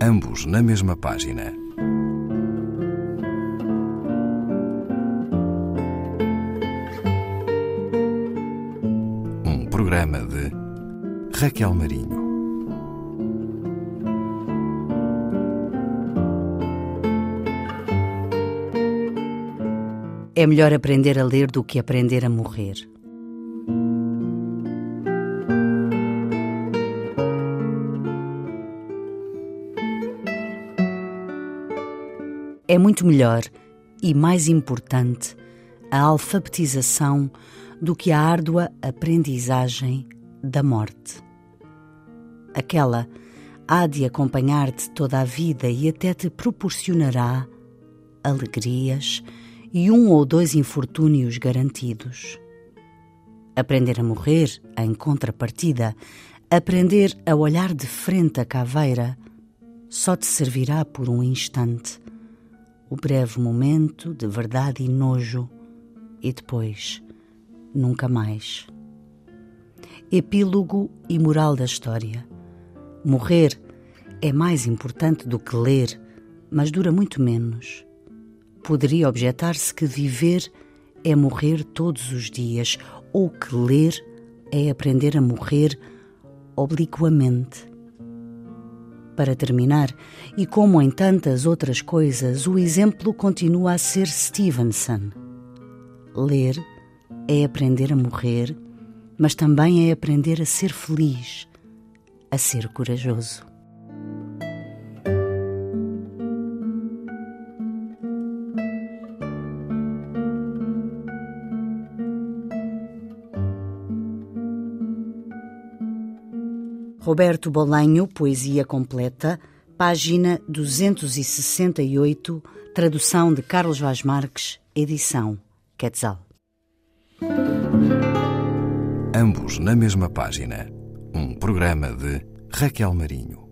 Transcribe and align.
ambos 0.00 0.44
na 0.46 0.62
mesma 0.62 0.96
página. 0.96 1.52
Um 9.44 9.66
programa 9.70 10.18
de 10.20 10.52
Raquel 11.38 11.74
Marinho. 11.74 12.26
É 20.34 20.46
melhor 20.46 20.74
aprender 20.74 21.18
a 21.18 21.24
ler 21.24 21.50
do 21.50 21.64
que 21.64 21.78
aprender 21.78 22.24
a 22.24 22.28
morrer. 22.28 22.95
É 32.68 32.78
muito 32.78 33.06
melhor 33.06 33.42
e 34.02 34.12
mais 34.12 34.48
importante 34.48 35.36
a 35.88 36.00
alfabetização 36.00 37.30
do 37.80 37.94
que 37.94 38.10
a 38.10 38.20
árdua 38.20 38.72
aprendizagem 38.82 40.08
da 40.42 40.64
morte. 40.64 41.22
Aquela 42.52 43.08
há 43.68 43.86
de 43.86 44.04
acompanhar-te 44.04 44.90
toda 44.90 45.20
a 45.20 45.24
vida 45.24 45.70
e 45.70 45.88
até 45.88 46.12
te 46.12 46.28
proporcionará 46.28 47.46
alegrias 48.24 49.22
e 49.72 49.88
um 49.88 50.10
ou 50.10 50.24
dois 50.24 50.56
infortúnios 50.56 51.38
garantidos. 51.38 52.36
Aprender 53.54 54.00
a 54.00 54.02
morrer, 54.02 54.60
em 54.76 54.92
contrapartida, 54.92 55.94
aprender 56.50 57.16
a 57.24 57.36
olhar 57.36 57.72
de 57.72 57.86
frente 57.86 58.40
a 58.40 58.44
caveira, 58.44 59.16
só 59.88 60.16
te 60.16 60.26
servirá 60.26 60.84
por 60.84 61.08
um 61.08 61.22
instante 61.22 62.04
o 62.88 62.96
breve 62.96 63.40
momento 63.40 64.14
de 64.14 64.26
verdade 64.26 64.82
e 64.82 64.88
nojo, 64.88 65.48
e 66.22 66.32
depois, 66.32 67.02
nunca 67.74 68.08
mais. 68.08 68.66
Epílogo 70.10 70.90
e 71.08 71.18
moral 71.18 71.56
da 71.56 71.64
história. 71.64 72.26
Morrer 73.04 73.60
é 74.22 74.32
mais 74.32 74.66
importante 74.66 75.26
do 75.26 75.38
que 75.38 75.56
ler, 75.56 76.00
mas 76.50 76.70
dura 76.70 76.92
muito 76.92 77.20
menos. 77.20 77.84
Poderia 78.62 79.08
objetar-se 79.08 79.74
que 79.74 79.84
viver 79.84 80.50
é 81.04 81.14
morrer 81.14 81.64
todos 81.64 82.12
os 82.12 82.30
dias, 82.30 82.78
ou 83.12 83.30
que 83.30 83.54
ler 83.54 83.94
é 84.52 84.70
aprender 84.70 85.16
a 85.16 85.20
morrer 85.20 85.78
obliquamente 86.56 87.75
para 89.16 89.34
terminar, 89.34 89.92
e 90.36 90.46
como 90.46 90.80
em 90.80 90.90
tantas 90.90 91.46
outras 91.46 91.80
coisas, 91.80 92.46
o 92.46 92.58
exemplo 92.58 93.14
continua 93.14 93.72
a 93.72 93.78
ser 93.78 94.06
Stevenson. 94.06 95.10
Ler 96.14 96.56
é 97.26 97.44
aprender 97.44 97.92
a 97.92 97.96
morrer, 97.96 98.56
mas 99.18 99.34
também 99.34 99.88
é 99.88 99.92
aprender 99.92 100.40
a 100.40 100.46
ser 100.46 100.72
feliz, 100.72 101.48
a 102.30 102.38
ser 102.38 102.68
corajoso. 102.68 103.55
Roberto 117.06 117.52
Bolanho, 117.52 118.08
Poesia 118.08 118.64
Completa, 118.64 119.38
página 119.78 120.40
268, 120.48 122.42
tradução 122.74 123.32
de 123.32 123.42
Carlos 123.42 123.78
Vaz 123.78 124.02
Marques, 124.02 124.58
edição 124.74 125.38
Quetzal. 125.78 126.26
Ambos 129.14 129.60
na 129.60 129.76
mesma 129.76 130.10
página. 130.10 130.68
Um 131.14 131.32
programa 131.32 131.92
de 131.92 132.26
Raquel 132.52 132.92
Marinho. 132.92 133.45